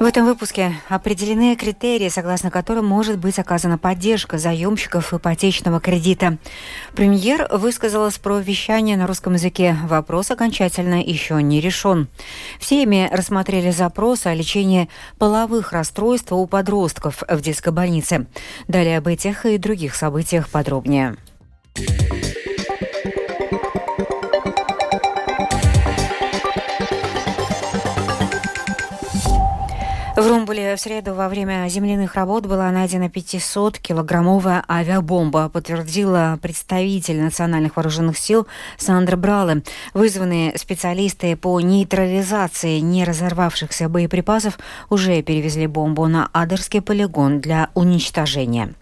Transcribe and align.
В 0.00 0.04
этом 0.04 0.24
выпуске 0.24 0.72
определены 0.88 1.54
критерии, 1.56 2.08
согласно 2.08 2.50
которым 2.50 2.86
может 2.86 3.18
быть 3.18 3.38
оказана 3.38 3.76
поддержка 3.76 4.38
заемщиков 4.38 5.12
ипотечного 5.12 5.78
кредита. 5.78 6.38
Премьер 6.94 7.46
высказалась 7.52 8.16
про 8.16 8.38
вещание 8.38 8.96
на 8.96 9.06
русском 9.06 9.34
языке. 9.34 9.76
Вопрос 9.84 10.30
окончательно 10.30 11.02
еще 11.02 11.42
не 11.42 11.60
решен. 11.60 12.08
В 12.58 12.64
Сейме 12.64 13.10
рассмотрели 13.12 13.72
запрос 13.72 14.24
о 14.24 14.32
лечении 14.32 14.88
половых 15.18 15.72
расстройств 15.72 16.32
у 16.32 16.46
подростков 16.46 17.22
в 17.28 17.40
детской 17.42 17.70
больнице. 17.70 18.26
Далее 18.68 18.96
об 18.96 19.06
этих 19.06 19.44
и 19.44 19.58
других 19.58 19.94
событиях 19.94 20.48
подробнее. 20.48 21.18
В 30.20 30.28
Румбуле 30.28 30.76
в 30.76 30.78
среду 30.78 31.14
во 31.14 31.30
время 31.30 31.66
земляных 31.70 32.14
работ 32.14 32.44
была 32.44 32.70
найдена 32.70 33.04
500-килограммовая 33.04 34.62
авиабомба, 34.68 35.48
подтвердила 35.48 36.38
представитель 36.42 37.22
национальных 37.22 37.76
вооруженных 37.76 38.18
сил 38.18 38.46
Сандра 38.76 39.16
Брале. 39.16 39.62
Вызванные 39.94 40.58
специалисты 40.58 41.36
по 41.36 41.58
нейтрализации 41.62 42.80
не 42.80 43.04
разорвавшихся 43.04 43.88
боеприпасов 43.88 44.58
уже 44.90 45.22
перевезли 45.22 45.66
бомбу 45.66 46.06
на 46.06 46.28
Адерский 46.34 46.82
полигон 46.82 47.40
для 47.40 47.70
уничтожения. 47.72 48.74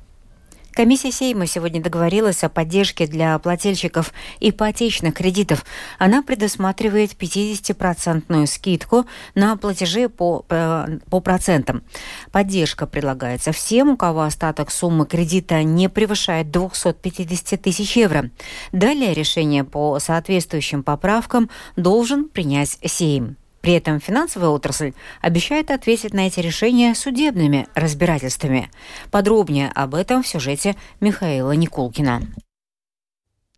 Комиссия 0.78 1.10
Сейма 1.10 1.48
сегодня 1.48 1.82
договорилась 1.82 2.44
о 2.44 2.48
поддержке 2.48 3.08
для 3.08 3.36
плательщиков 3.40 4.12
ипотечных 4.38 5.12
кредитов. 5.12 5.64
Она 5.98 6.22
предусматривает 6.22 7.14
50-процентную 7.20 8.46
скидку 8.46 9.04
на 9.34 9.56
платежи 9.56 10.08
по, 10.08 10.44
э, 10.48 10.98
по 11.10 11.18
процентам. 11.18 11.82
Поддержка 12.30 12.86
предлагается 12.86 13.50
всем, 13.50 13.88
у 13.88 13.96
кого 13.96 14.22
остаток 14.22 14.70
суммы 14.70 15.04
кредита 15.04 15.64
не 15.64 15.88
превышает 15.88 16.52
250 16.52 17.60
тысяч 17.60 17.96
евро. 17.96 18.30
Далее 18.70 19.14
решение 19.14 19.64
по 19.64 19.98
соответствующим 19.98 20.84
поправкам 20.84 21.50
должен 21.74 22.28
принять 22.28 22.78
Сейм. 22.84 23.36
При 23.68 23.74
этом 23.74 24.00
финансовая 24.00 24.48
отрасль 24.48 24.94
обещает 25.20 25.70
ответить 25.70 26.14
на 26.14 26.26
эти 26.26 26.40
решения 26.40 26.94
судебными 26.94 27.66
разбирательствами. 27.74 28.70
Подробнее 29.10 29.70
об 29.74 29.94
этом 29.94 30.22
в 30.22 30.26
сюжете 30.26 30.74
Михаила 31.00 31.52
Никулкина. 31.52 32.22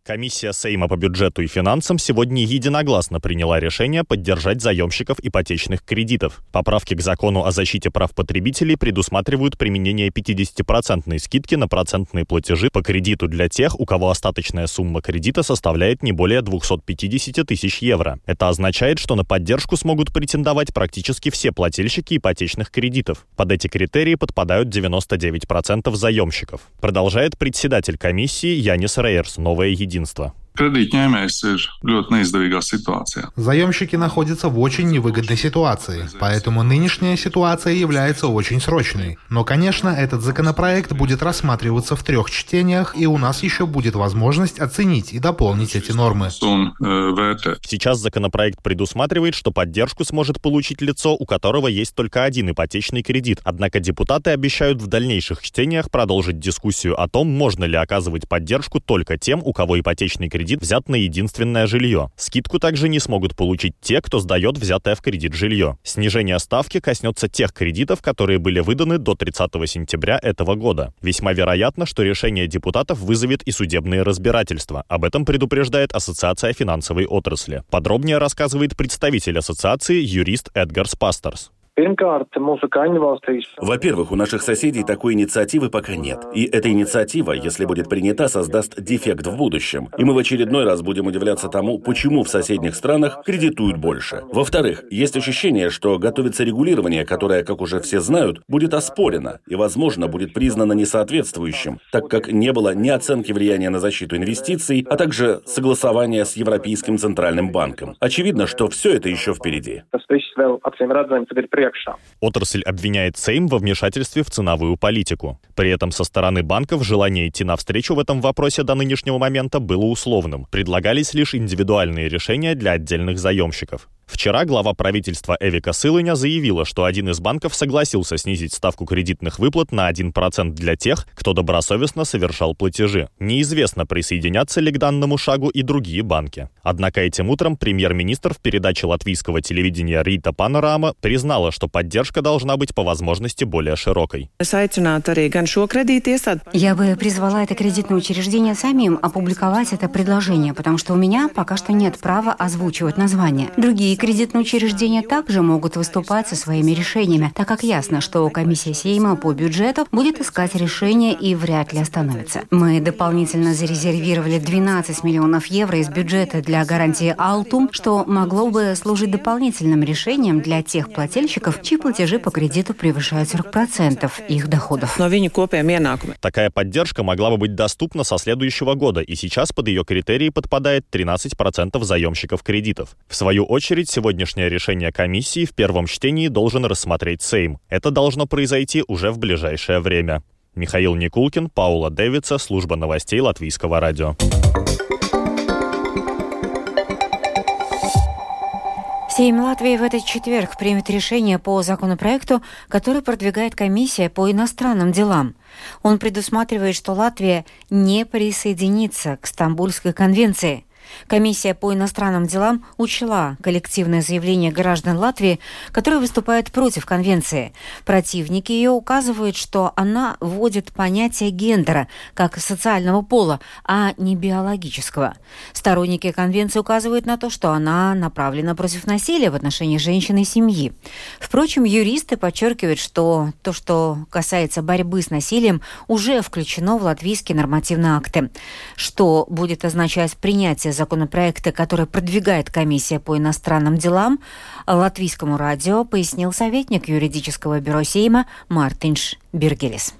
Комиссия 0.03 0.51
Сейма 0.51 0.87
по 0.87 0.95
бюджету 0.95 1.43
и 1.43 1.47
финансам 1.47 1.99
сегодня 1.99 2.43
единогласно 2.43 3.19
приняла 3.19 3.59
решение 3.59 4.03
поддержать 4.03 4.59
заемщиков 4.59 5.19
ипотечных 5.21 5.83
кредитов. 5.85 6.41
Поправки 6.51 6.95
к 6.95 7.01
закону 7.01 7.45
о 7.45 7.51
защите 7.51 7.91
прав 7.91 8.15
потребителей 8.15 8.77
предусматривают 8.77 9.59
применение 9.59 10.09
50% 10.09 11.19
скидки 11.19 11.53
на 11.53 11.67
процентные 11.67 12.25
платежи 12.25 12.71
по 12.71 12.81
кредиту 12.81 13.27
для 13.27 13.47
тех, 13.47 13.79
у 13.79 13.85
кого 13.85 14.09
остаточная 14.09 14.65
сумма 14.65 15.03
кредита 15.03 15.43
составляет 15.43 16.01
не 16.01 16.13
более 16.13 16.41
250 16.41 17.45
тысяч 17.45 17.77
евро. 17.83 18.19
Это 18.25 18.49
означает, 18.49 18.97
что 18.97 19.13
на 19.13 19.23
поддержку 19.23 19.77
смогут 19.77 20.11
претендовать 20.11 20.73
практически 20.73 21.29
все 21.29 21.51
плательщики 21.51 22.17
ипотечных 22.17 22.71
кредитов. 22.71 23.27
Под 23.35 23.51
эти 23.51 23.67
критерии 23.67 24.15
подпадают 24.15 24.75
99% 24.75 25.93
заемщиков. 25.93 26.61
Продолжает 26.81 27.37
председатель 27.37 27.99
комиссии 27.99 28.55
Янис 28.55 28.97
Рейерс, 28.97 29.37
единица 29.37 29.90
единства. 29.91 30.33
Кредитņēmējs 30.57 31.35
ir 31.47 31.63
ļoti 31.87 32.61
ситуация. 32.61 33.29
Заемщики 33.37 33.95
находятся 33.95 34.49
в 34.49 34.59
очень 34.59 34.89
невыгодной 34.89 35.37
ситуации, 35.37 36.09
поэтому 36.19 36.63
нынешняя 36.63 37.15
ситуация 37.15 37.73
является 37.73 38.27
очень 38.27 38.59
срочной. 38.59 39.17
Но, 39.29 39.45
конечно, 39.45 39.89
этот 39.89 40.21
законопроект 40.21 40.91
будет 40.91 41.23
рассматриваться 41.23 41.95
в 41.95 42.03
трех 42.03 42.29
чтениях, 42.29 42.95
и 42.97 43.05
у 43.05 43.17
нас 43.17 43.43
еще 43.43 43.65
будет 43.65 43.95
возможность 43.95 44.59
оценить 44.59 45.13
и 45.13 45.19
дополнить 45.19 45.75
эти 45.75 45.93
нормы. 45.93 46.29
Сейчас 46.29 47.99
законопроект 47.99 48.61
предусматривает, 48.61 49.35
что 49.35 49.51
поддержку 49.51 50.03
сможет 50.03 50.41
получить 50.41 50.81
лицо, 50.81 51.15
у 51.15 51.25
которого 51.25 51.67
есть 51.67 51.95
только 51.95 52.25
один 52.25 52.51
ипотечный 52.51 53.03
кредит. 53.03 53.39
Однако 53.45 53.79
депутаты 53.79 54.31
обещают 54.31 54.81
в 54.81 54.87
дальнейших 54.87 55.41
чтениях 55.41 55.89
продолжить 55.89 56.39
дискуссию 56.39 57.01
о 57.01 57.07
том, 57.07 57.29
можно 57.29 57.63
ли 57.63 57.77
оказывать 57.77 58.27
поддержку 58.27 58.81
только 58.81 59.17
тем, 59.17 59.41
у 59.43 59.53
кого 59.53 59.79
ипотечный 59.79 60.27
кредит 60.27 60.40
кредит 60.41 60.61
взят 60.61 60.89
на 60.89 60.95
единственное 60.95 61.67
жилье. 61.67 62.09
Скидку 62.15 62.57
также 62.57 62.89
не 62.89 62.99
смогут 62.99 63.35
получить 63.35 63.73
те, 63.79 64.01
кто 64.01 64.19
сдает 64.19 64.57
взятое 64.57 64.95
в 64.95 65.01
кредит 65.01 65.35
жилье. 65.35 65.77
Снижение 65.83 66.39
ставки 66.39 66.79
коснется 66.79 67.27
тех 67.27 67.53
кредитов, 67.53 68.01
которые 68.01 68.39
были 68.39 68.59
выданы 68.59 68.97
до 68.97 69.13
30 69.13 69.51
сентября 69.69 70.19
этого 70.19 70.55
года. 70.55 70.95
Весьма 70.99 71.33
вероятно, 71.33 71.85
что 71.85 72.01
решение 72.01 72.47
депутатов 72.47 72.97
вызовет 72.97 73.43
и 73.43 73.51
судебные 73.51 74.01
разбирательства. 74.01 74.83
Об 74.87 75.05
этом 75.05 75.25
предупреждает 75.25 75.93
Ассоциация 75.93 76.53
финансовой 76.53 77.05
отрасли. 77.05 77.63
Подробнее 77.69 78.17
рассказывает 78.17 78.75
представитель 78.75 79.37
ассоциации 79.37 80.01
юрист 80.01 80.49
Эдгар 80.55 80.87
Спастерс. 80.87 81.51
Во-первых, 83.57 84.11
у 84.11 84.15
наших 84.15 84.41
соседей 84.41 84.83
такой 84.83 85.13
инициативы 85.13 85.69
пока 85.69 85.95
нет. 85.95 86.19
И 86.33 86.43
эта 86.43 86.69
инициатива, 86.69 87.31
если 87.31 87.63
будет 87.63 87.87
принята, 87.87 88.27
создаст 88.27 88.81
дефект 88.81 89.25
в 89.25 89.37
будущем. 89.37 89.89
И 89.97 90.03
мы 90.03 90.13
в 90.13 90.17
очередной 90.17 90.65
раз 90.65 90.81
будем 90.81 91.07
удивляться 91.07 91.47
тому, 91.47 91.79
почему 91.79 92.23
в 92.23 92.29
соседних 92.29 92.75
странах 92.75 93.23
кредитуют 93.25 93.77
больше. 93.77 94.23
Во-вторых, 94.31 94.83
есть 94.91 95.15
ощущение, 95.15 95.69
что 95.69 95.97
готовится 95.97 96.43
регулирование, 96.43 97.05
которое, 97.05 97.43
как 97.43 97.61
уже 97.61 97.79
все 97.79 98.01
знают, 98.01 98.41
будет 98.49 98.73
оспорено 98.73 99.39
и, 99.47 99.55
возможно, 99.55 100.07
будет 100.07 100.33
признано 100.33 100.73
несоответствующим, 100.73 101.79
так 101.93 102.09
как 102.09 102.31
не 102.31 102.51
было 102.51 102.75
ни 102.75 102.89
оценки 102.89 103.31
влияния 103.31 103.69
на 103.69 103.79
защиту 103.79 104.17
инвестиций, 104.17 104.85
а 104.89 104.97
также 104.97 105.41
согласования 105.45 106.25
с 106.25 106.35
Европейским 106.35 106.97
Центральным 106.97 107.51
банком. 107.51 107.95
Очевидно, 108.01 108.45
что 108.45 108.67
все 108.67 108.95
это 108.95 109.07
еще 109.07 109.33
впереди 109.33 109.83
priekšā. 111.61 111.95
Отрасль 112.19 112.61
обвиняет 112.65 113.17
Сейм 113.17 113.47
во 113.47 113.57
вмешательстве 113.57 114.23
в 114.23 114.29
ценовую 114.29 114.77
политику. 114.77 115.39
При 115.55 115.69
этом 115.69 115.91
со 115.91 116.03
стороны 116.03 116.43
банков 116.43 116.83
желание 116.83 117.27
идти 117.27 117.43
навстречу 117.43 117.95
в 117.95 117.99
этом 117.99 118.21
вопросе 118.21 118.63
до 118.63 118.75
нынешнего 118.75 119.17
момента 119.17 119.59
было 119.59 119.85
условным. 119.85 120.45
Предлагались 120.51 121.13
лишь 121.13 121.35
индивидуальные 121.35 122.09
решения 122.09 122.55
для 122.55 122.71
отдельных 122.71 123.19
заемщиков. 123.19 123.89
Вчера 124.11 124.43
глава 124.43 124.73
правительства 124.73 125.37
Эвика 125.39 125.71
Сылыня 125.71 126.15
заявила, 126.15 126.65
что 126.65 126.83
один 126.83 127.09
из 127.09 127.21
банков 127.21 127.55
согласился 127.55 128.17
снизить 128.17 128.53
ставку 128.53 128.85
кредитных 128.85 129.39
выплат 129.39 129.71
на 129.71 129.89
1% 129.89 130.51
для 130.51 130.75
тех, 130.75 131.07
кто 131.15 131.31
добросовестно 131.31 132.03
совершал 132.03 132.53
платежи. 132.53 133.07
Неизвестно, 133.19 133.85
присоединятся 133.85 134.59
ли 134.59 134.73
к 134.73 134.77
данному 134.77 135.17
шагу 135.17 135.47
и 135.47 135.61
другие 135.61 136.03
банки. 136.03 136.49
Однако 136.61 136.99
этим 136.99 137.29
утром 137.29 137.55
премьер-министр 137.55 138.33
в 138.33 138.39
передаче 138.39 138.85
латвийского 138.85 139.41
телевидения 139.41 140.03
Рита 140.03 140.33
Панорама 140.33 140.93
признала, 140.99 141.53
что 141.53 141.69
поддержка 141.69 142.21
должна 142.21 142.57
быть 142.57 142.75
по 142.75 142.83
возможности 142.83 143.45
более 143.45 143.77
широкой. 143.77 144.29
Я 146.53 146.75
бы 146.75 146.95
призвала 146.99 147.43
это 147.43 147.55
кредитное 147.55 147.97
учреждение 147.97 148.55
самим 148.55 148.99
опубликовать 149.01 149.71
это 149.71 149.87
предложение, 149.87 150.53
потому 150.53 150.77
что 150.77 150.93
у 150.93 150.97
меня 150.97 151.29
пока 151.33 151.55
что 151.55 151.71
нет 151.71 151.97
права 151.97 152.33
озвучивать 152.33 152.97
название. 152.97 153.49
Другие 153.55 154.00
кредитные 154.01 154.41
учреждения 154.41 155.03
также 155.03 155.43
могут 155.43 155.75
выступать 155.75 156.27
со 156.27 156.35
своими 156.35 156.71
решениями, 156.71 157.31
так 157.35 157.47
как 157.47 157.61
ясно, 157.61 158.01
что 158.01 158.27
комиссия 158.31 158.73
Сейма 158.73 159.15
по 159.15 159.31
бюджету 159.31 159.85
будет 159.91 160.19
искать 160.19 160.55
решения 160.55 161.13
и 161.13 161.35
вряд 161.35 161.71
ли 161.71 161.79
остановится. 161.81 162.41
Мы 162.49 162.79
дополнительно 162.79 163.53
зарезервировали 163.53 164.39
12 164.39 165.03
миллионов 165.03 165.45
евро 165.45 165.77
из 165.77 165.89
бюджета 165.89 166.41
для 166.41 166.65
гарантии 166.65 167.13
Алтум, 167.15 167.69
что 167.71 168.03
могло 168.07 168.49
бы 168.49 168.73
служить 168.75 169.11
дополнительным 169.11 169.83
решением 169.83 170.41
для 170.41 170.63
тех 170.63 170.91
плательщиков, 170.91 171.61
чьи 171.61 171.77
платежи 171.77 172.17
по 172.17 172.31
кредиту 172.31 172.73
превышают 172.73 173.29
40% 173.29 174.09
их 174.29 174.47
доходов. 174.47 174.97
Такая 176.19 176.49
поддержка 176.49 177.03
могла 177.03 177.29
бы 177.29 177.37
быть 177.37 177.53
доступна 177.53 178.03
со 178.03 178.17
следующего 178.17 178.73
года, 178.73 179.01
и 179.01 179.13
сейчас 179.13 179.51
под 179.51 179.67
ее 179.67 179.85
критерии 179.85 180.29
подпадает 180.29 180.85
13% 180.91 181.83
заемщиков 181.83 182.41
кредитов. 182.41 182.95
В 183.07 183.15
свою 183.15 183.45
очередь, 183.45 183.90
сегодняшнее 183.91 184.49
решение 184.49 184.91
комиссии 184.91 185.45
в 185.45 185.53
первом 185.53 185.85
чтении 185.85 186.29
должен 186.29 186.65
рассмотреть 186.65 187.21
Сейм. 187.21 187.59
Это 187.69 187.91
должно 187.91 188.25
произойти 188.25 188.83
уже 188.87 189.11
в 189.11 189.19
ближайшее 189.19 189.79
время. 189.79 190.23
Михаил 190.55 190.95
Никулкин, 190.95 191.49
Паула 191.49 191.89
Дэвидса, 191.89 192.37
служба 192.37 192.75
новостей 192.75 193.19
Латвийского 193.19 193.79
радио. 193.79 194.15
Сейм 199.09 199.41
Латвии 199.41 199.75
в 199.75 199.83
этот 199.83 200.05
четверг 200.05 200.57
примет 200.57 200.89
решение 200.89 201.37
по 201.37 201.61
законопроекту, 201.61 202.41
который 202.69 203.01
продвигает 203.01 203.55
комиссия 203.55 204.09
по 204.09 204.31
иностранным 204.31 204.93
делам. 204.93 205.35
Он 205.83 205.99
предусматривает, 205.99 206.75
что 206.75 206.93
Латвия 206.93 207.45
не 207.69 208.05
присоединится 208.05 209.17
к 209.17 209.27
Стамбульской 209.27 209.91
конвенции– 209.91 210.65
Комиссия 211.07 211.53
по 211.53 211.73
иностранным 211.73 212.27
делам 212.27 212.65
учла 212.77 213.37
коллективное 213.41 214.01
заявление 214.01 214.51
граждан 214.51 214.97
Латвии, 214.97 215.39
которое 215.71 215.99
выступает 215.99 216.51
против 216.51 216.85
конвенции. 216.85 217.53
Противники 217.85 218.51
ее 218.51 218.69
указывают, 218.69 219.35
что 219.35 219.73
она 219.75 220.17
вводит 220.19 220.71
понятие 220.71 221.31
гендера 221.31 221.87
как 222.13 222.37
социального 222.37 223.01
пола, 223.01 223.39
а 223.65 223.93
не 223.97 224.15
биологического. 224.15 225.15
Сторонники 225.53 226.11
конвенции 226.11 226.59
указывают 226.59 227.05
на 227.05 227.17
то, 227.17 227.29
что 227.29 227.51
она 227.51 227.93
направлена 227.93 228.55
против 228.55 228.85
насилия 228.87 229.29
в 229.29 229.35
отношении 229.35 229.77
женщин 229.77 230.17
и 230.17 230.23
семьи. 230.23 230.73
Впрочем, 231.19 231.63
юристы 231.63 232.17
подчеркивают, 232.17 232.79
что 232.79 233.29
то, 233.41 233.53
что 233.53 233.97
касается 234.09 234.61
борьбы 234.61 235.01
с 235.01 235.09
насилием, 235.09 235.61
уже 235.87 236.21
включено 236.21 236.77
в 236.77 236.83
латвийские 236.83 237.35
нормативные 237.35 237.93
акты. 237.93 238.29
Что 238.75 239.25
будет 239.29 239.65
означать 239.65 240.15
принятие 240.17 240.70
законопроекта, 240.71 241.51
который 241.51 241.85
продвигает 241.85 242.49
комиссия 242.49 242.99
по 242.99 243.17
иностранным 243.17 243.77
делам, 243.77 244.19
латвийскому 244.67 245.37
радио 245.37 245.85
пояснил 245.85 246.31
советник 246.33 246.87
юридического 246.87 247.59
бюро 247.59 247.83
Сейма 247.83 248.27
Мартинш 248.49 249.17
Бергелис. 249.33 249.93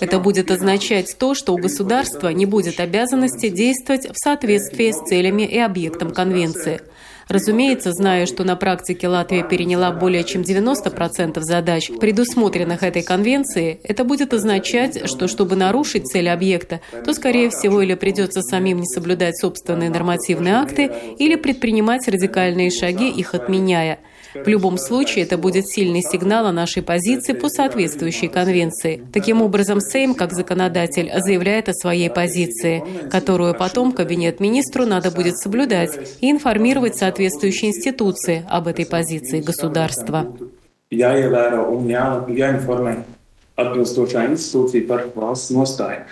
Это 0.00 0.18
будет 0.18 0.50
означать 0.50 1.16
то, 1.18 1.34
что 1.34 1.54
у 1.54 1.58
государства 1.58 2.28
не 2.28 2.46
будет 2.46 2.80
обязанности 2.80 3.48
действовать 3.48 4.06
в 4.10 4.16
соответствии 4.16 4.90
с 4.90 5.00
целями 5.08 5.42
и 5.42 5.58
объектом 5.58 6.10
Конвенции– 6.10 6.80
Разумеется, 7.28 7.92
зная, 7.92 8.24
что 8.26 8.44
на 8.44 8.54
практике 8.54 9.08
Латвия 9.08 9.42
переняла 9.42 9.90
более 9.90 10.22
чем 10.22 10.42
90% 10.42 11.40
задач, 11.40 11.90
предусмотренных 12.00 12.84
этой 12.84 13.02
конвенцией, 13.02 13.80
это 13.82 14.04
будет 14.04 14.32
означать, 14.32 15.08
что 15.08 15.26
чтобы 15.26 15.56
нарушить 15.56 16.06
цель 16.06 16.28
объекта, 16.28 16.80
то, 17.04 17.12
скорее 17.12 17.50
всего, 17.50 17.82
или 17.82 17.94
придется 17.94 18.42
самим 18.42 18.78
не 18.78 18.86
соблюдать 18.86 19.38
собственные 19.38 19.90
нормативные 19.90 20.54
акты, 20.54 20.92
или 21.18 21.34
предпринимать 21.34 22.06
радикальные 22.06 22.70
шаги, 22.70 23.08
их 23.10 23.34
отменяя– 23.34 23.98
в 24.44 24.48
любом 24.48 24.76
случае, 24.78 25.24
это 25.24 25.38
будет 25.38 25.66
сильный 25.68 26.02
сигнал 26.02 26.46
о 26.46 26.52
нашей 26.52 26.82
позиции 26.82 27.32
по 27.32 27.48
соответствующей 27.48 28.28
конвенции. 28.28 29.02
Таким 29.12 29.40
образом, 29.40 29.80
Сейм, 29.80 30.14
как 30.14 30.32
законодатель, 30.32 31.10
заявляет 31.16 31.68
о 31.68 31.74
своей 31.74 32.10
позиции, 32.10 32.84
которую 33.10 33.54
потом 33.54 33.92
Кабинет 33.92 34.40
министру 34.40 34.84
надо 34.84 35.10
будет 35.10 35.38
соблюдать 35.38 35.90
и 36.20 36.30
информировать 36.30 36.96
соответствующие 36.96 37.15
институции 37.66 38.44
об 38.48 38.68
этой 38.68 38.86
позиции 38.86 39.40
государства. 39.40 40.26
nostāju. 45.50 46.04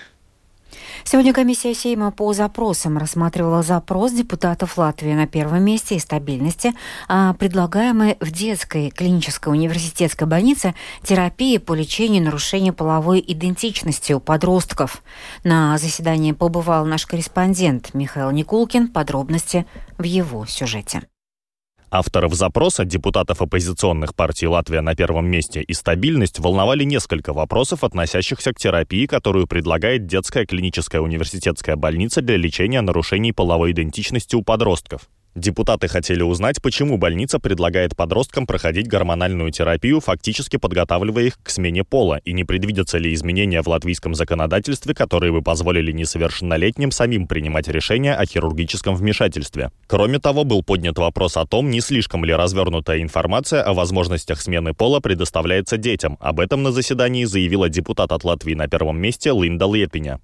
Сегодня 1.06 1.34
комиссия 1.34 1.74
Сейма 1.74 2.10
по 2.10 2.32
запросам 2.32 2.96
рассматривала 2.96 3.62
запрос 3.62 4.12
депутатов 4.12 4.78
Латвии 4.78 5.12
на 5.12 5.26
первом 5.26 5.62
месте 5.62 5.96
и 5.96 5.98
стабильности, 5.98 6.72
а 7.08 7.34
предлагаемой 7.34 8.16
в 8.20 8.30
детской 8.30 8.88
клинической 8.88 9.52
университетской 9.52 10.26
больнице 10.26 10.74
терапии 11.02 11.58
по 11.58 11.74
лечению 11.74 12.24
нарушений 12.24 12.72
половой 12.72 13.22
идентичности 13.24 14.14
у 14.14 14.18
подростков. 14.18 15.02
На 15.44 15.76
заседании 15.76 16.32
побывал 16.32 16.86
наш 16.86 17.06
корреспондент 17.06 17.92
Михаил 17.92 18.30
Никулкин. 18.30 18.88
Подробности 18.88 19.66
в 19.98 20.04
его 20.04 20.46
сюжете. 20.46 21.02
Авторов 21.96 22.34
запроса, 22.34 22.84
депутатов 22.84 23.40
оппозиционных 23.40 24.16
партий 24.16 24.48
«Латвия 24.48 24.80
на 24.80 24.96
первом 24.96 25.28
месте» 25.28 25.62
и 25.62 25.72
«Стабильность» 25.74 26.40
волновали 26.40 26.82
несколько 26.82 27.32
вопросов, 27.32 27.84
относящихся 27.84 28.52
к 28.52 28.58
терапии, 28.58 29.06
которую 29.06 29.46
предлагает 29.46 30.04
детская 30.04 30.44
клиническая 30.44 31.00
университетская 31.00 31.76
больница 31.76 32.20
для 32.20 32.36
лечения 32.36 32.80
нарушений 32.80 33.30
половой 33.30 33.70
идентичности 33.70 34.34
у 34.34 34.42
подростков. 34.42 35.02
Депутаты 35.34 35.88
хотели 35.88 36.22
узнать, 36.22 36.62
почему 36.62 36.96
больница 36.96 37.40
предлагает 37.40 37.96
подросткам 37.96 38.46
проходить 38.46 38.86
гормональную 38.86 39.50
терапию, 39.50 39.98
фактически 39.98 40.58
подготавливая 40.58 41.24
их 41.24 41.42
к 41.42 41.50
смене 41.50 41.82
пола, 41.82 42.20
и 42.24 42.32
не 42.32 42.44
предвидятся 42.44 42.98
ли 42.98 43.12
изменения 43.12 43.60
в 43.60 43.66
латвийском 43.66 44.14
законодательстве, 44.14 44.94
которые 44.94 45.32
бы 45.32 45.42
позволили 45.42 45.90
несовершеннолетним 45.90 46.92
самим 46.92 47.26
принимать 47.26 47.66
решения 47.66 48.14
о 48.14 48.24
хирургическом 48.26 48.94
вмешательстве. 48.94 49.72
Кроме 49.88 50.20
того, 50.20 50.44
был 50.44 50.62
поднят 50.62 50.98
вопрос 50.98 51.36
о 51.36 51.46
том, 51.46 51.68
не 51.68 51.80
слишком 51.80 52.24
ли 52.24 52.32
развернутая 52.32 53.02
информация 53.02 53.64
о 53.64 53.74
возможностях 53.74 54.40
смены 54.40 54.72
пола 54.72 55.00
предоставляется 55.00 55.76
детям. 55.76 56.16
Об 56.20 56.38
этом 56.38 56.62
на 56.62 56.70
заседании 56.70 57.24
заявила 57.24 57.68
депутат 57.68 58.12
от 58.12 58.22
Латвии 58.22 58.54
на 58.54 58.68
первом 58.68 59.00
месте 59.00 59.32
Линда 59.32 59.66
Лепиня. 59.66 60.20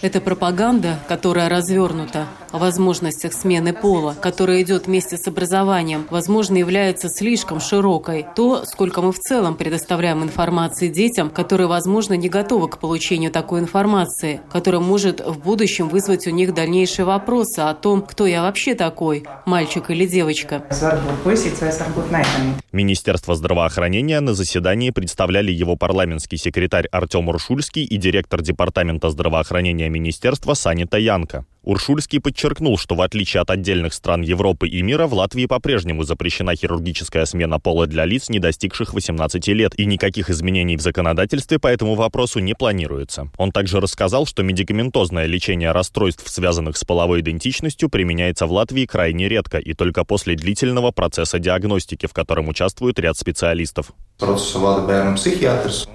Это 0.00 0.20
пропаганда, 0.20 0.98
которая 1.08 1.48
развернута 1.48 2.28
о 2.52 2.58
возможностях 2.58 3.32
смены 3.32 3.72
пола, 3.72 4.14
которая 4.20 4.62
идет 4.62 4.86
вместе 4.86 5.16
с 5.16 5.26
образованием, 5.26 6.06
возможно, 6.10 6.56
является 6.56 7.08
слишком 7.08 7.58
широкой. 7.60 8.26
То, 8.36 8.64
сколько 8.64 9.02
мы 9.02 9.12
в 9.12 9.18
целом 9.18 9.56
предоставляем 9.56 10.22
информации 10.22 10.88
детям, 10.88 11.30
которые, 11.30 11.66
возможно, 11.66 12.14
не 12.14 12.28
готовы 12.28 12.68
к 12.68 12.78
получению 12.78 13.32
такой 13.32 13.58
информации, 13.60 14.40
которая 14.52 14.80
может 14.80 15.20
в 15.20 15.40
будущем 15.40 15.88
вызвать 15.88 16.28
у 16.28 16.30
них 16.30 16.54
дальнейшие 16.54 17.06
вопросы 17.06 17.60
о 17.60 17.74
том, 17.74 18.02
кто 18.02 18.26
я 18.26 18.42
вообще 18.42 18.74
такой, 18.74 19.24
мальчик 19.46 19.90
или 19.90 20.06
девочка. 20.06 20.64
Министерство 22.72 23.34
здравоохранения 23.34 24.20
на 24.20 24.34
заседании 24.34 24.90
представляли 24.90 25.50
его 25.50 25.74
парламентский 25.74 26.36
секретарь 26.36 26.86
Артем 26.92 27.28
Уршульский 27.28 27.69
и 27.78 27.96
директор 27.96 28.42
Департамента 28.42 29.10
здравоохранения 29.10 29.88
Министерства 29.88 30.54
Санита 30.54 30.98
Янка. 30.98 31.46
Уршульский 31.62 32.20
подчеркнул, 32.20 32.78
что 32.78 32.94
в 32.94 33.02
отличие 33.02 33.42
от 33.42 33.50
отдельных 33.50 33.92
стран 33.92 34.22
Европы 34.22 34.66
и 34.66 34.80
мира, 34.82 35.06
в 35.06 35.14
Латвии 35.14 35.44
по-прежнему 35.44 36.04
запрещена 36.04 36.56
хирургическая 36.56 37.26
смена 37.26 37.60
пола 37.60 37.86
для 37.86 38.06
лиц, 38.06 38.30
не 38.30 38.38
достигших 38.38 38.94
18 38.94 39.46
лет, 39.48 39.78
и 39.78 39.84
никаких 39.84 40.30
изменений 40.30 40.76
в 40.76 40.80
законодательстве 40.80 41.58
по 41.58 41.66
этому 41.66 41.96
вопросу 41.96 42.38
не 42.38 42.54
планируется. 42.54 43.30
Он 43.36 43.52
также 43.52 43.80
рассказал, 43.80 44.24
что 44.26 44.42
медикаментозное 44.42 45.26
лечение 45.26 45.72
расстройств, 45.72 46.26
связанных 46.28 46.78
с 46.78 46.84
половой 46.84 47.20
идентичностью, 47.20 47.90
применяется 47.90 48.46
в 48.46 48.52
Латвии 48.52 48.86
крайне 48.86 49.28
редко 49.28 49.58
и 49.58 49.74
только 49.74 50.04
после 50.04 50.36
длительного 50.36 50.92
процесса 50.92 51.38
диагностики, 51.38 52.06
в 52.06 52.14
котором 52.14 52.48
участвует 52.48 52.98
ряд 52.98 53.18
специалистов. 53.18 53.92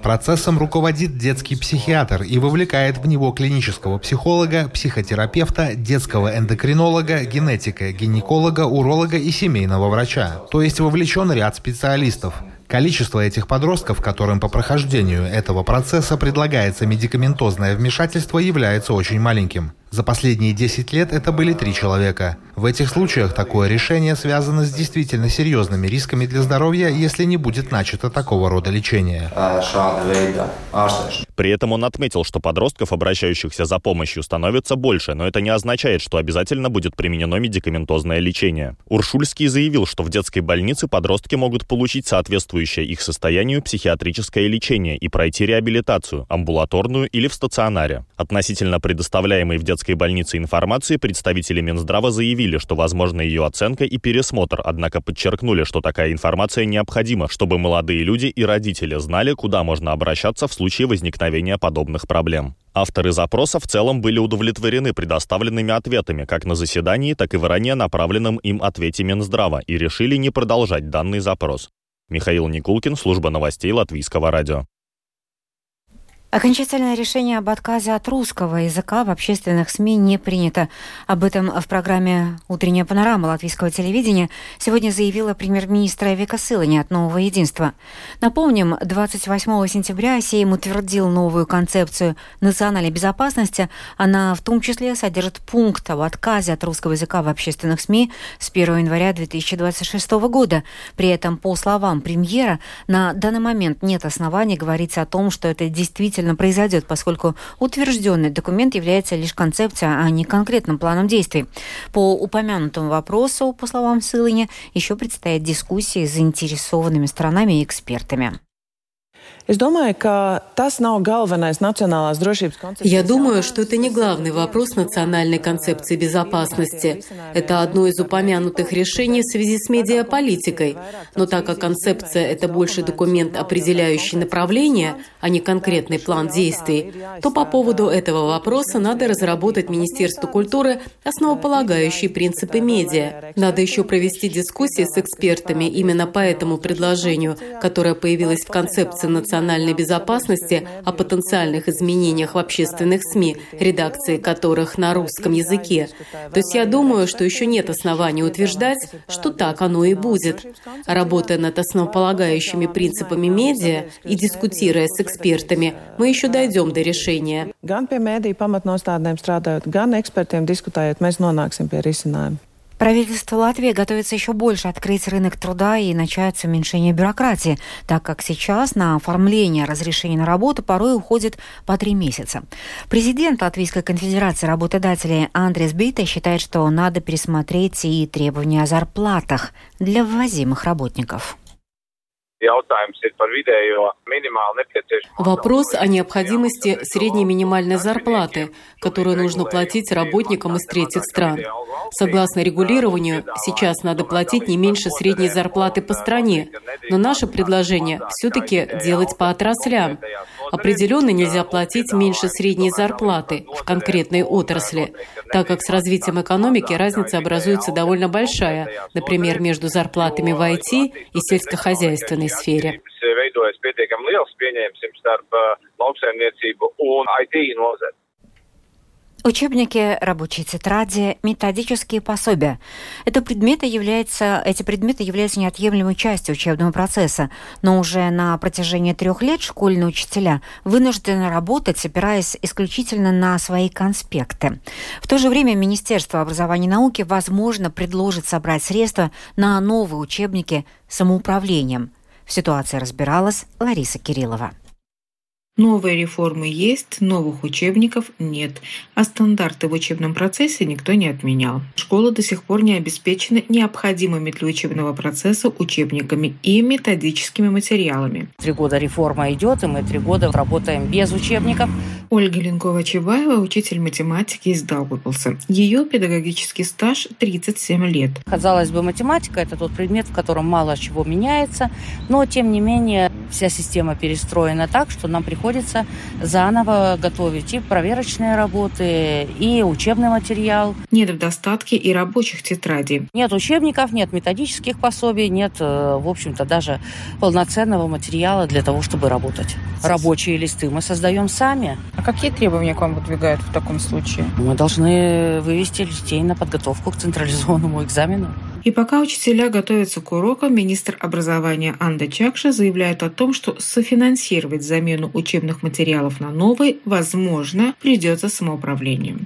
Процессом 0.02 0.58
руководит 0.58 1.16
детский 1.16 1.54
психиатр 1.54 2.22
и 2.22 2.38
вовлекает 2.38 2.98
в 2.98 3.06
него 3.06 3.30
клинического 3.30 3.98
психолога, 3.98 4.68
психотерапевта, 4.68 5.55
детского 5.74 6.36
эндокринолога, 6.36 7.24
генетика, 7.24 7.92
гинеколога, 7.92 8.66
уролога 8.66 9.16
и 9.16 9.30
семейного 9.30 9.88
врача. 9.88 10.42
То 10.50 10.62
есть 10.62 10.80
вовлечен 10.80 11.32
ряд 11.32 11.56
специалистов. 11.56 12.34
Количество 12.68 13.20
этих 13.20 13.46
подростков, 13.46 14.00
которым 14.00 14.40
по 14.40 14.48
прохождению 14.48 15.22
этого 15.22 15.62
процесса 15.62 16.16
предлагается 16.16 16.84
медикаментозное 16.84 17.76
вмешательство, 17.76 18.38
является 18.38 18.92
очень 18.92 19.20
маленьким. 19.20 19.72
За 19.96 20.02
последние 20.02 20.52
10 20.52 20.92
лет 20.92 21.10
это 21.10 21.32
были 21.32 21.54
три 21.54 21.72
человека. 21.72 22.36
В 22.54 22.66
этих 22.66 22.90
случаях 22.90 23.32
такое 23.34 23.66
решение 23.66 24.14
связано 24.14 24.64
с 24.64 24.72
действительно 24.72 25.30
серьезными 25.30 25.86
рисками 25.86 26.26
для 26.26 26.42
здоровья, 26.42 26.88
если 26.88 27.24
не 27.24 27.38
будет 27.38 27.70
начато 27.70 28.10
такого 28.10 28.50
рода 28.50 28.70
лечения. 28.70 29.30
При 31.34 31.50
этом 31.50 31.72
он 31.72 31.84
отметил, 31.84 32.24
что 32.24 32.40
подростков, 32.40 32.92
обращающихся 32.92 33.66
за 33.66 33.78
помощью, 33.78 34.22
становится 34.22 34.76
больше, 34.76 35.14
но 35.14 35.26
это 35.26 35.42
не 35.42 35.50
означает, 35.50 36.00
что 36.00 36.16
обязательно 36.16 36.70
будет 36.70 36.96
применено 36.96 37.36
медикаментозное 37.36 38.18
лечение. 38.18 38.76
Уршульский 38.88 39.48
заявил, 39.48 39.86
что 39.86 40.02
в 40.02 40.08
детской 40.08 40.40
больнице 40.40 40.88
подростки 40.88 41.34
могут 41.34 41.66
получить 41.66 42.06
соответствующее 42.06 42.86
их 42.86 43.02
состоянию 43.02 43.62
психиатрическое 43.62 44.46
лечение 44.46 44.96
и 44.96 45.08
пройти 45.08 45.44
реабилитацию, 45.44 46.24
амбулаторную 46.30 47.08
или 47.08 47.28
в 47.28 47.34
стационаре. 47.34 48.04
Относительно 48.16 48.80
предоставляемой 48.80 49.58
в 49.58 49.62
детской 49.62 49.85
детской 49.86 49.94
больнице 49.94 50.36
информации 50.38 50.96
представители 50.96 51.60
Минздрава 51.60 52.10
заявили, 52.10 52.58
что 52.58 52.74
возможна 52.74 53.20
ее 53.20 53.46
оценка 53.46 53.84
и 53.84 53.98
пересмотр, 53.98 54.60
однако 54.64 55.00
подчеркнули, 55.00 55.62
что 55.64 55.80
такая 55.80 56.12
информация 56.12 56.64
необходима, 56.64 57.28
чтобы 57.28 57.58
молодые 57.58 58.02
люди 58.02 58.26
и 58.26 58.44
родители 58.44 58.98
знали, 58.98 59.34
куда 59.34 59.62
можно 59.62 59.92
обращаться 59.92 60.48
в 60.48 60.52
случае 60.52 60.88
возникновения 60.88 61.56
подобных 61.56 62.08
проблем. 62.08 62.54
Авторы 62.74 63.12
запроса 63.12 63.60
в 63.60 63.66
целом 63.68 64.00
были 64.00 64.18
удовлетворены 64.18 64.92
предоставленными 64.92 65.72
ответами 65.72 66.24
как 66.24 66.44
на 66.44 66.56
заседании, 66.56 67.14
так 67.14 67.34
и 67.34 67.36
в 67.36 67.44
ранее 67.44 67.76
направленном 67.76 68.38
им 68.38 68.62
ответе 68.62 69.04
Минздрава 69.04 69.60
и 69.68 69.78
решили 69.78 70.16
не 70.16 70.30
продолжать 70.30 70.90
данный 70.90 71.20
запрос. 71.20 71.70
Михаил 72.08 72.48
Никулкин, 72.48 72.96
служба 72.96 73.30
новостей 73.30 73.72
Латвийского 73.72 74.30
радио. 74.30 74.66
Окончательное 76.32 76.96
решение 76.96 77.38
об 77.38 77.48
отказе 77.48 77.92
от 77.92 78.08
русского 78.08 78.56
языка 78.56 79.04
в 79.04 79.10
общественных 79.10 79.70
СМИ 79.70 79.94
не 79.94 80.18
принято. 80.18 80.68
Об 81.06 81.22
этом 81.22 81.52
в 81.60 81.68
программе 81.68 82.36
«Утренняя 82.48 82.84
панорама» 82.84 83.26
латвийского 83.26 83.70
телевидения 83.70 84.28
сегодня 84.58 84.90
заявила 84.90 85.34
премьер-министр 85.34 86.08
Вика 86.08 86.36
Сылани 86.36 86.78
от 86.78 86.90
«Нового 86.90 87.18
единства». 87.18 87.74
Напомним, 88.20 88.76
28 88.82 89.68
сентября 89.68 90.20
Сейм 90.20 90.50
утвердил 90.50 91.08
новую 91.08 91.46
концепцию 91.46 92.16
национальной 92.40 92.90
безопасности. 92.90 93.70
Она 93.96 94.34
в 94.34 94.42
том 94.42 94.60
числе 94.60 94.96
содержит 94.96 95.40
пункт 95.40 95.88
об 95.90 96.00
отказе 96.00 96.54
от 96.54 96.64
русского 96.64 96.92
языка 96.92 97.22
в 97.22 97.28
общественных 97.28 97.80
СМИ 97.80 98.10
с 98.40 98.50
1 98.50 98.78
января 98.78 99.12
2026 99.12 100.10
года. 100.28 100.64
При 100.96 101.08
этом, 101.08 101.38
по 101.38 101.54
словам 101.54 102.00
премьера, 102.00 102.58
на 102.88 103.12
данный 103.12 103.40
момент 103.40 103.84
нет 103.84 104.04
оснований 104.04 104.56
говорить 104.56 104.98
о 104.98 105.06
том, 105.06 105.30
что 105.30 105.46
это 105.46 105.68
действительно 105.68 106.15
действительно 106.16 106.36
произойдет, 106.36 106.86
поскольку 106.86 107.34
утвержденный 107.58 108.30
документ 108.30 108.74
является 108.74 109.16
лишь 109.16 109.34
концепцией, 109.34 109.90
а 109.90 110.08
не 110.10 110.24
конкретным 110.24 110.78
планом 110.78 111.08
действий. 111.08 111.46
По 111.92 112.14
упомянутому 112.14 112.88
вопросу, 112.88 113.52
по 113.52 113.66
словам 113.66 114.00
Сылыни, 114.00 114.48
еще 114.74 114.96
предстоят 114.96 115.42
дискуссии 115.42 116.06
с 116.06 116.14
заинтересованными 116.14 117.06
сторонами 117.06 117.60
и 117.60 117.64
экспертами. 117.64 118.40
Я 122.82 123.02
думаю, 123.04 123.42
что 123.44 123.62
это 123.62 123.76
не 123.76 123.90
главный 123.90 124.32
вопрос 124.32 124.74
национальной 124.74 125.38
концепции 125.38 125.94
безопасности. 125.94 127.04
Это 127.32 127.60
одно 127.60 127.86
из 127.86 128.00
упомянутых 128.00 128.72
решений 128.72 129.22
в 129.22 129.30
связи 129.30 129.58
с 129.58 129.68
медиаполитикой. 129.68 130.76
Но 131.14 131.26
так 131.26 131.46
как 131.46 131.60
концепция– 131.60 132.26
это 132.32 132.48
больше 132.48 132.82
документ, 132.82 133.36
определяющий 133.36 134.16
направление, 134.16 134.96
а 135.26 135.28
не 135.28 135.40
конкретный 135.40 135.98
план 135.98 136.28
действий, 136.28 136.92
то 137.20 137.32
по 137.32 137.44
поводу 137.44 137.88
этого 137.88 138.28
вопроса 138.28 138.78
надо 138.78 139.08
разработать 139.08 139.68
Министерству 139.68 140.28
культуры 140.28 140.78
основополагающие 141.02 142.08
принципы 142.08 142.60
медиа. 142.60 143.32
Надо 143.34 143.60
еще 143.60 143.82
провести 143.82 144.28
дискуссии 144.28 144.84
с 144.84 144.96
экспертами 144.96 145.64
именно 145.64 146.06
по 146.06 146.20
этому 146.20 146.58
предложению, 146.58 147.36
которое 147.60 147.96
появилось 147.96 148.44
в 148.44 148.52
концепции 148.52 149.08
национальной 149.08 149.74
безопасности 149.74 150.68
о 150.84 150.92
потенциальных 150.92 151.68
изменениях 151.68 152.36
в 152.36 152.38
общественных 152.38 153.00
СМИ, 153.02 153.36
редакции 153.50 154.18
которых 154.18 154.78
на 154.78 154.94
русском 154.94 155.32
языке. 155.32 155.88
То 156.12 156.38
есть 156.38 156.54
я 156.54 156.66
думаю, 156.66 157.08
что 157.08 157.24
еще 157.24 157.46
нет 157.46 157.68
оснований 157.68 158.22
утверждать, 158.22 158.78
что 159.08 159.30
так 159.30 159.60
оно 159.60 159.84
и 159.84 159.94
будет. 159.94 160.46
Работая 160.86 161.38
над 161.38 161.58
основополагающими 161.58 162.66
принципами 162.66 163.26
медиа 163.26 163.86
и 164.04 164.14
дискутируя 164.14 164.86
с 164.86 165.00
экспертами, 165.00 165.15
мы 165.98 166.08
еще 166.08 166.28
дойдем 166.28 166.72
до 166.72 166.80
решения. 166.82 167.52
Gan 167.62 167.88
pie 167.88 167.98
mēdīju 167.98 168.36
pamatnostādnēm 168.38 169.16
strādājot, 169.20 169.66
gan 169.66 169.94
ekspertiem 169.98 170.46
diskutējot, 170.46 171.00
mēs 171.00 171.20
nonāksim 171.22 171.68
pie 171.68 171.82
risinājuma. 171.82 172.38
Правительство 172.78 173.36
Латвии 173.36 173.72
готовится 173.72 174.14
еще 174.14 174.34
больше 174.34 174.68
открыть 174.68 175.08
рынок 175.08 175.38
труда 175.38 175.78
и 175.78 175.94
начать 175.94 176.36
с 176.36 176.44
уменьшения 176.44 176.92
бюрократии, 176.92 177.58
так 177.86 178.02
как 178.02 178.20
сейчас 178.20 178.74
на 178.74 178.96
оформление 178.96 179.64
разрешения 179.64 180.18
на 180.18 180.26
работу 180.26 180.62
порой 180.62 180.94
уходит 180.94 181.38
по 181.64 181.78
три 181.78 181.94
месяца. 181.94 182.42
Президент 182.90 183.40
Латвийской 183.40 183.82
конфедерации 183.82 184.46
работодателей 184.46 185.28
Андрес 185.32 185.72
Бита 185.72 186.04
считает, 186.04 186.42
что 186.42 186.68
надо 186.68 187.00
пересмотреть 187.00 187.82
и 187.86 188.06
требования 188.06 188.62
о 188.62 188.66
зарплатах 188.66 189.52
для 189.78 190.04
ввозимых 190.04 190.64
работников. 190.64 191.38
Вопрос 195.18 195.74
о 195.74 195.86
необходимости 195.86 196.78
средней 196.82 197.24
минимальной 197.24 197.76
зарплаты, 197.76 198.50
которую 198.80 199.16
нужно 199.16 199.44
платить 199.44 199.90
работникам 199.90 200.56
из 200.56 200.66
третьих 200.66 201.04
стран. 201.04 201.40
Согласно 201.90 202.40
регулированию, 202.40 203.24
сейчас 203.44 203.82
надо 203.82 204.04
платить 204.04 204.48
не 204.48 204.58
меньше 204.58 204.90
средней 204.90 205.28
зарплаты 205.28 205.80
по 205.80 205.94
стране, 205.94 206.50
но 206.90 206.98
наше 206.98 207.26
предложение 207.26 208.00
все-таки 208.10 208.68
делать 208.84 209.16
по 209.16 209.30
отраслям. 209.30 209.98
Определенно 210.52 211.10
нельзя 211.10 211.42
платить 211.42 211.92
меньше 211.92 212.28
средней 212.28 212.70
зарплаты 212.70 213.46
в 213.54 213.64
конкретной 213.64 214.22
отрасли, 214.22 214.92
так 215.32 215.46
как 215.46 215.62
с 215.62 215.70
развитием 215.70 216.20
экономики 216.20 216.72
разница 216.72 217.18
образуется 217.18 217.72
довольно 217.72 218.08
большая, 218.08 218.68
например, 218.94 219.40
между 219.40 219.68
зарплатами 219.68 220.32
в 220.32 220.40
IT 220.40 220.92
и 221.12 221.18
сельскохозяйственной 221.20 222.25
сфере. 222.28 222.80
Учебники, 229.26 229.98
рабочие 230.00 230.46
тетради, 230.46 231.18
методические 231.24 232.00
пособия. 232.00 232.60
Это 233.04 233.22
предметы 233.22 233.66
являются, 233.66 234.40
эти 234.46 234.62
предметы 234.62 235.02
являются 235.02 235.40
неотъемлемой 235.40 235.96
частью 235.96 236.34
учебного 236.34 236.70
процесса, 236.70 237.28
но 237.60 237.80
уже 237.80 238.10
на 238.10 238.38
протяжении 238.38 238.92
трех 238.92 239.22
лет 239.22 239.42
школьные 239.42 239.86
учителя 239.86 240.42
вынуждены 240.62 241.28
работать, 241.28 241.84
опираясь 241.84 242.38
исключительно 242.40 243.10
на 243.10 243.36
свои 243.40 243.68
конспекты. 243.68 244.60
В 245.02 245.08
то 245.08 245.18
же 245.18 245.28
время 245.28 245.56
Министерство 245.56 246.20
образования 246.20 246.68
и 246.68 246.70
науки, 246.70 247.02
возможно, 247.02 247.68
предложит 247.68 248.28
собрать 248.28 248.62
средства 248.62 249.10
на 249.34 249.60
новые 249.60 249.98
учебники 249.98 250.64
самоуправлением. 250.86 251.90
В 252.26 252.32
ситуации 252.32 252.78
разбиралась 252.78 253.46
Лариса 253.60 253.98
Кириллова. 253.98 254.50
Новые 255.58 255.96
реформы 255.96 256.48
есть, 256.48 257.00
новых 257.00 257.42
учебников 257.42 258.10
нет, 258.18 258.60
а 258.94 259.04
стандарты 259.04 259.68
в 259.68 259.72
учебном 259.72 260.12
процессе 260.12 260.66
никто 260.66 260.92
не 260.92 261.08
отменял. 261.08 261.62
Школа 261.76 262.12
до 262.12 262.20
сих 262.20 262.42
пор 262.42 262.62
не 262.62 262.74
обеспечена 262.74 263.40
необходимыми 263.48 264.32
для 264.32 264.48
учебного 264.48 264.92
процесса 264.92 265.48
учебниками 265.48 266.36
и 266.42 266.60
методическими 266.60 267.48
материалами. 267.48 268.28
Три 268.36 268.52
года 268.52 268.76
реформа 268.76 269.32
идет, 269.32 269.62
и 269.62 269.66
мы 269.66 269.82
три 269.82 269.98
года 269.98 270.30
работаем 270.30 270.90
без 270.90 271.10
учебников. 271.10 271.70
Ольга 272.10 272.38
Ленкова-Чебаева– 272.38 273.40
учитель 273.40 273.80
математики 273.80 274.50
из 274.50 274.62
Даугавпилса. 274.62 275.38
Ее 275.48 275.86
педагогический 275.86 276.64
стаж 276.64 277.08
37 277.18 277.86
лет. 277.86 278.10
Казалось 278.26 278.70
бы, 278.70 278.82
математика– 278.82 279.40
это 279.40 279.56
тот 279.56 279.72
предмет, 279.72 280.06
в 280.06 280.14
котором 280.14 280.46
мало 280.46 280.76
чего 280.76 281.02
меняется, 281.02 281.70
но, 282.10 282.26
тем 282.26 282.52
не 282.52 282.60
менее, 282.60 283.10
вся 283.30 283.48
система 283.48 283.96
перестроена 283.96 284.68
так, 284.68 284.90
что 284.90 285.08
нам 285.08 285.24
приходится 285.24 285.45
приходится 285.46 285.86
заново 286.20 286.98
готовить 287.00 287.54
и 287.54 287.60
проверочные 287.60 288.34
работы, 288.34 289.28
и 289.38 289.62
учебный 289.62 290.08
материал. 290.08 290.74
Нет 290.90 291.16
достатки 291.18 291.76
и 291.76 291.92
рабочих 291.92 292.42
тетрадей. 292.42 293.08
Нет 293.14 293.32
учебников, 293.32 293.92
нет 293.92 294.12
методических 294.12 294.76
пособий, 294.80 295.28
нет, 295.28 295.52
э, 295.60 295.98
в 296.02 296.08
общем-то, 296.08 296.44
даже 296.44 296.80
полноценного 297.20 297.86
материала 297.86 298.48
для 298.48 298.62
того, 298.62 298.82
чтобы 298.82 299.08
работать. 299.08 299.54
Рабочие 299.84 300.36
листы 300.36 300.68
мы 300.68 300.82
создаем 300.82 301.28
сами. 301.28 301.78
А 301.96 302.02
какие 302.02 302.32
требования 302.32 302.74
к 302.74 302.80
вам 302.80 302.94
выдвигают 302.94 303.40
в 303.40 303.52
таком 303.52 303.78
случае? 303.78 304.24
Мы 304.38 304.56
должны 304.56 305.40
вывести 305.42 305.84
детей 305.84 306.22
на 306.22 306.34
подготовку 306.34 306.90
к 306.90 306.96
централизованному 306.96 307.84
экзамену. 307.84 308.34
И 308.66 308.72
пока 308.72 309.00
учителя 309.00 309.48
готовятся 309.48 310.00
к 310.00 310.10
урокам, 310.10 310.52
министр 310.52 310.96
образования 310.98 311.76
Анда 311.78 312.08
Чакша 312.08 312.50
заявляет 312.50 313.04
о 313.04 313.10
том, 313.10 313.32
что 313.32 313.54
софинансировать 313.60 314.64
замену 314.64 315.08
учебных 315.14 315.62
материалов 315.62 316.18
на 316.18 316.32
новые, 316.32 316.78
возможно, 316.84 317.76
придется 317.80 318.28
самоуправлению. 318.28 319.20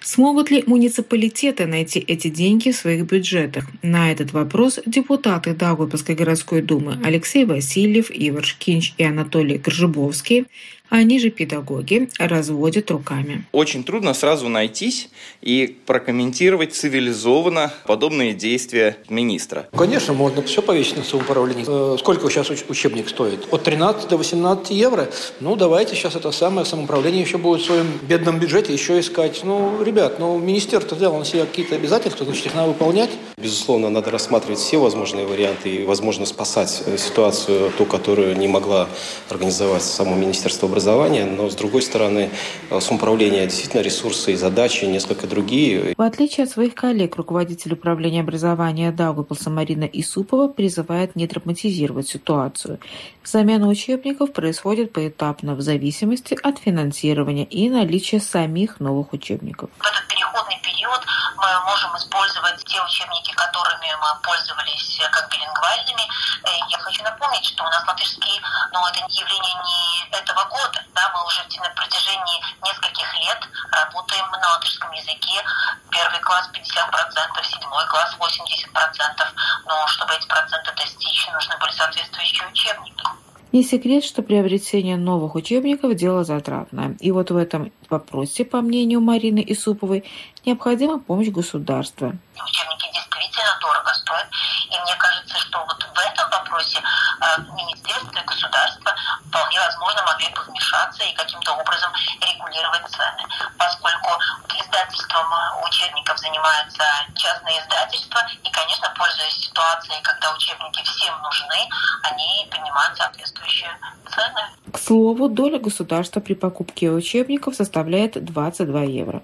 Смогут 0.00 0.50
ли 0.50 0.64
муниципалитеты 0.66 1.66
найти 1.66 1.98
эти 1.98 2.28
деньги 2.28 2.70
в 2.70 2.76
своих 2.76 3.04
бюджетах? 3.04 3.66
На 3.82 4.10
этот 4.10 4.32
вопрос 4.32 4.80
депутаты 4.86 5.52
Даугавпилской 5.52 6.14
городской 6.14 6.62
думы 6.62 6.98
Алексей 7.04 7.44
Васильев, 7.44 8.10
Ивар 8.10 8.46
Шкинч 8.46 8.94
и 8.96 9.04
Анатолий 9.04 9.58
Горжебовский 9.58 10.46
они 10.88 11.18
же 11.18 11.30
педагоги 11.30 12.08
разводят 12.18 12.90
руками. 12.90 13.44
Очень 13.52 13.84
трудно 13.84 14.14
сразу 14.14 14.48
найтись 14.48 15.08
и 15.42 15.76
прокомментировать 15.86 16.74
цивилизованно 16.74 17.72
подобные 17.86 18.34
действия 18.34 18.96
министра. 19.08 19.68
Конечно, 19.76 20.14
можно 20.14 20.42
все 20.42 20.62
повесить 20.62 20.96
на 20.96 21.04
самоуправление. 21.04 21.64
Э, 21.66 21.96
сколько 21.98 22.28
сейчас 22.30 22.50
учебник 22.50 23.08
стоит? 23.08 23.46
От 23.50 23.64
13 23.64 24.08
до 24.08 24.16
18 24.16 24.70
евро? 24.70 25.08
Ну, 25.40 25.56
давайте 25.56 25.94
сейчас 25.94 26.14
это 26.16 26.30
самое 26.30 26.66
самоуправление 26.66 27.22
еще 27.22 27.38
будет 27.38 27.62
в 27.62 27.66
своем 27.66 27.86
бедном 28.02 28.38
бюджете 28.38 28.72
еще 28.72 29.00
искать. 29.00 29.40
Ну, 29.44 29.82
ребят, 29.82 30.18
ну, 30.18 30.38
министерство 30.38 30.94
взяло 30.94 31.18
на 31.18 31.24
себя 31.24 31.46
какие-то 31.46 31.74
обязательства, 31.74 32.24
значит, 32.24 32.46
их 32.46 32.54
надо 32.54 32.68
выполнять. 32.68 33.10
Безусловно, 33.36 33.90
надо 33.90 34.10
рассматривать 34.10 34.58
все 34.58 34.78
возможные 34.78 35.26
варианты 35.26 35.68
и, 35.68 35.84
возможно, 35.84 36.26
спасать 36.26 36.82
э, 36.86 36.96
ситуацию, 36.98 37.72
ту, 37.76 37.84
которую 37.86 38.36
не 38.36 38.48
могла 38.48 38.88
организовать 39.28 39.82
само 39.82 40.14
Министерство 40.14 40.68
образования, 40.76 41.24
но, 41.24 41.48
с 41.48 41.54
другой 41.54 41.80
стороны, 41.80 42.30
самоуправление 42.68 43.46
действительно 43.46 43.80
ресурсы 43.80 44.32
и 44.32 44.36
задачи 44.36 44.84
несколько 44.84 45.26
другие. 45.26 45.94
В 45.96 46.02
отличие 46.02 46.44
от 46.44 46.50
своих 46.50 46.74
коллег, 46.74 47.16
руководитель 47.16 47.72
управления 47.72 48.20
образования 48.20 48.92
Даугавпилса 48.92 49.48
Марина 49.48 49.84
Исупова 49.84 50.48
призывает 50.48 51.16
не 51.16 51.26
драматизировать 51.26 52.08
ситуацию. 52.08 52.78
Замена 53.24 53.68
учебников 53.68 54.34
происходит 54.34 54.92
поэтапно 54.92 55.54
в 55.54 55.62
зависимости 55.62 56.36
от 56.42 56.58
финансирования 56.58 57.44
и 57.44 57.70
наличия 57.70 58.20
самих 58.20 58.78
новых 58.78 59.14
учебников. 59.14 59.70
В 59.78 59.86
этот 59.86 60.06
переходный 60.08 60.60
период 60.62 61.00
мы 61.36 61.48
можем 61.64 61.96
использовать 61.96 62.62
те 62.64 62.78
учебники, 62.82 63.32
которыми 63.34 63.88
мы 64.00 64.08
пользовались 64.22 65.00
как 65.10 65.30
билингвальными. 65.30 66.04
Э, 66.44 66.48
я 66.68 66.78
хочу 66.78 67.02
напомнить, 67.02 67.44
что 67.46 67.64
у 67.64 67.66
нас 67.66 67.82
латышский, 67.86 68.40
ну, 68.72 68.80
это 68.86 69.00
явление 69.08 69.56
не 69.64 70.18
этого 70.18 70.44
года. 70.44 70.65
Да, 70.94 71.12
мы 71.14 71.26
уже 71.26 71.42
на 71.60 71.70
протяжении 71.70 72.42
нескольких 72.64 73.14
лет 73.20 73.38
работаем 73.72 74.24
на 74.30 74.50
латышском 74.50 74.90
языке. 74.92 75.42
Первый 75.90 76.20
класс 76.20 76.50
50%, 76.52 77.44
седьмой 77.44 77.86
класс 77.86 78.16
80%. 78.18 79.26
Но 79.66 79.86
чтобы 79.88 80.14
эти 80.14 80.26
проценты 80.26 80.72
достичь, 80.76 81.28
нужны 81.32 81.56
были 81.58 81.72
соответствующие 81.72 82.48
учебники. 82.48 83.06
Не 83.52 83.62
секрет, 83.62 84.04
что 84.04 84.22
приобретение 84.22 84.96
новых 84.96 85.34
учебников– 85.34 85.94
дело 85.96 86.24
затратное. 86.24 86.96
И 87.00 87.10
вот 87.10 87.30
в 87.30 87.36
этом 87.36 87.72
вопросе, 87.88 88.44
по 88.44 88.60
мнению 88.60 89.00
Марины 89.00 89.42
Исуповой, 89.46 90.04
необходима 90.44 90.98
помощь 90.98 91.28
государства. 91.28 92.12
Учебники 92.34 92.92
действительно 92.92 93.58
дорого 93.60 93.94
стоят. 93.94 94.28
И 94.70 94.78
мне 94.80 94.94
кажется, 94.96 95.38
что 95.38 95.64
вот 95.64 95.82
в 95.82 95.98
этом 95.98 96.28
вопросе 96.30 96.78
э, 96.78 97.40
министерство 97.54 98.18
и 98.18 98.24
государство 98.24 98.94
вполне 99.28 99.60
возможно 99.60 100.02
могли 100.02 100.28
бы 100.30 100.42
вмешаться 100.42 101.04
и 101.04 101.14
каким-то 101.14 101.52
образом 101.52 101.92
регулировать 102.20 102.88
цены. 102.90 103.22
Поскольку 103.58 104.10
издательством 104.54 105.26
учебников 105.64 106.18
занимается 106.18 106.84
частное 107.14 107.60
издательство, 107.60 108.20
и, 108.42 108.50
конечно, 108.50 108.92
пользуясь 108.96 109.46
ситуацией, 109.46 110.00
когда 110.02 110.32
учебники 110.32 110.82
всем 110.84 111.20
нужны, 111.22 111.68
они 112.02 112.48
поднимают 112.50 112.96
соответствующие 112.96 113.70
цены. 114.14 114.42
К 114.72 114.75
слову, 114.86 115.28
доля 115.28 115.58
государства 115.58 116.20
при 116.20 116.34
покупке 116.34 116.90
учебников 116.90 117.54
составляет 117.56 118.24
22 118.24 118.82
евро 118.84 119.22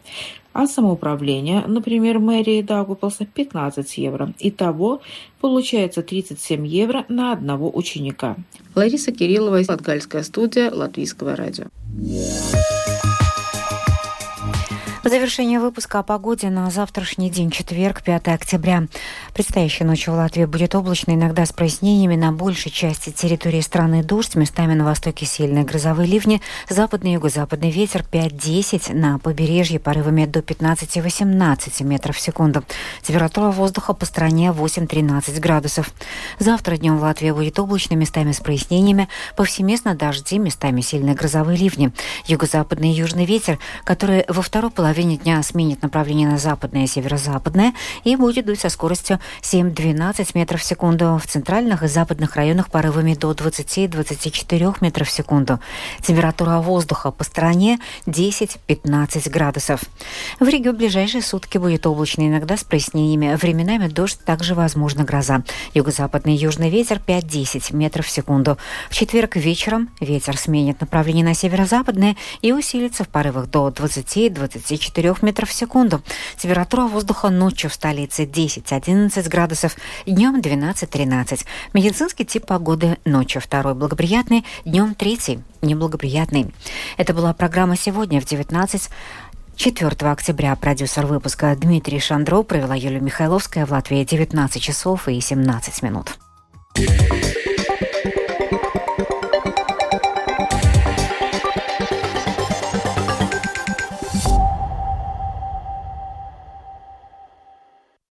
а 0.53 0.67
самоуправление, 0.67 1.65
например, 1.67 2.19
мэрии 2.19 2.63
Даугупилса, 2.63 3.25
15 3.25 3.99
евро. 3.99 4.33
Итого 4.39 5.01
получается 5.41 6.03
37 6.03 6.67
евро 6.67 7.05
на 7.09 7.33
одного 7.33 7.71
ученика. 7.75 8.37
Лариса 8.75 9.13
Кириллова, 9.13 9.61
Латгальская 9.67 10.23
студия, 10.23 10.71
Латвийского 10.71 11.37
радио. 11.37 11.65
В 15.03 15.09
завершение 15.09 15.59
выпуска 15.59 15.99
о 15.99 16.03
погоде 16.05 16.49
на 16.49 16.71
завтрашний 16.71 17.29
день, 17.29 17.51
четверг, 17.51 18.05
5 18.05 18.29
октября. 18.29 18.85
Предстоящей 19.35 19.83
ночью 19.83 20.13
в 20.13 20.17
Латвии 20.17 20.45
будет 20.45 20.77
облачно, 20.77 21.11
иногда 21.11 21.45
с 21.45 21.53
прояснениями. 21.53 22.15
На 22.15 22.31
большей 22.31 22.71
части 22.71 23.11
территории 23.11 23.63
страны 23.63 24.05
дождь, 24.05 24.37
местами 24.37 24.75
на 24.75 24.85
востоке 24.85 25.27
сильные 25.27 25.65
грозовые 25.65 26.07
ливни. 26.07 26.41
Западный 26.69 27.15
юго-западный 27.15 27.73
ветер 27.73 28.05
5-10, 28.13 28.95
на 28.95 29.19
побережье 29.19 29.81
порывами 29.81 30.25
до 30.25 30.39
15-18 30.39 31.83
метров 31.83 32.17
в 32.17 32.21
секунду. 32.21 32.63
Температура 33.03 33.51
воздуха 33.51 33.95
по 33.95 34.07
стране 34.07 34.55
8-13 34.57 35.41
градусов. 35.41 35.93
Завтра 36.39 36.77
днем 36.77 36.99
в 36.99 37.03
Латвии 37.03 37.33
будет 37.33 37.59
облачно, 37.59 37.97
местами 37.97 38.31
с 38.31 38.39
прояснениями. 38.39 39.09
Повсеместно 39.35 39.97
дожди, 39.97 40.39
местами 40.39 40.81
сильные 40.81 41.17
грозовые 41.17 41.59
ливни. 41.59 41.91
Юго-западный 42.27 42.91
и 42.91 42.95
южный 42.95 43.25
ветер, 43.25 43.59
который 43.83 44.25
во 44.29 44.43
второй 44.43 44.71
половине 44.71 44.92
половине 44.93 45.17
дня 45.17 45.43
сменит 45.43 45.81
направление 45.81 46.29
на 46.29 46.37
западное 46.37 46.85
и 46.85 46.87
северо-западное 46.87 47.73
и 48.05 48.15
будет 48.15 48.45
дуть 48.45 48.61
со 48.61 48.69
скоростью 48.69 49.21
7-12 49.41 50.33
метров 50.35 50.61
в 50.61 50.65
секунду. 50.65 51.19
В 51.19 51.27
центральных 51.27 51.83
и 51.83 51.89
западных 51.89 52.37
районах 52.37 52.71
порывами 52.71 53.15
до 53.15 53.33
20-24 53.33 54.77
метров 54.83 55.09
в 55.09 55.11
секунду. 55.11 55.61
Температура 56.03 56.59
воздуха 56.59 57.11
по 57.11 57.25
стране 57.25 57.79
10-15 58.05 59.31
градусов. 59.31 59.81
В 60.39 60.47
Риге 60.47 60.73
в 60.73 60.77
ближайшие 60.77 61.23
сутки 61.23 61.57
будет 61.57 61.87
облачно, 61.87 62.29
иногда 62.29 62.59
с 62.59 62.65
прояснениями. 62.65 63.35
Временами 63.35 63.89
дождь, 63.89 64.19
также 64.23 64.55
возможна 64.55 65.05
гроза. 65.05 65.43
Юго-западный 65.73 66.35
южный 66.35 66.69
ветер 66.69 67.01
5-10 67.07 67.75
метров 67.75 68.05
в 68.05 68.11
секунду. 68.11 68.59
В 68.91 68.95
четверг 68.95 69.37
вечером 69.37 69.89
ветер 70.01 70.37
сменит 70.37 70.83
направление 70.83 71.25
на 71.25 71.33
северо-западное 71.33 72.15
и 72.43 72.53
усилится 72.53 73.05
в 73.05 73.09
порывах 73.09 73.49
до 73.49 73.69
20-24 73.69 74.63
4 74.83 75.15
метров 75.23 75.49
в 75.49 75.53
секунду. 75.53 76.03
Температура 76.37 76.83
воздуха 76.83 77.31
ночью 77.31 77.71
в 77.71 77.75
столице 77.75 78.25
10-11 78.25 79.29
градусов, 79.29 79.77
днем 80.05 80.41
12-13. 80.41 81.47
Медицинский 81.73 82.25
тип 82.25 82.47
погоды 82.47 82.99
ночью 83.05 83.41
второй 83.41 83.75
благоприятный, 83.75 84.45
днем 84.65 84.95
третий 84.95 85.41
неблагоприятный. 85.63 86.53
Это 86.97 87.15
была 87.15 87.33
программа 87.33 87.77
«Сегодня» 87.77 88.21
в 88.21 88.25
19 88.25 88.91
4 89.57 90.11
октября 90.11 90.57
продюсер 90.57 91.07
выпуска 91.07 91.55
Дмитрий 91.55 92.01
Шандро 92.01 92.43
провела 92.43 92.75
Юлия 92.75 93.01
Михайловская 93.01 93.67
в 93.67 93.71
Латвии 93.71 94.03
19 94.03 94.61
часов 94.61 95.09
и 95.09 95.21
17 95.21 95.83
минут. 95.83 96.19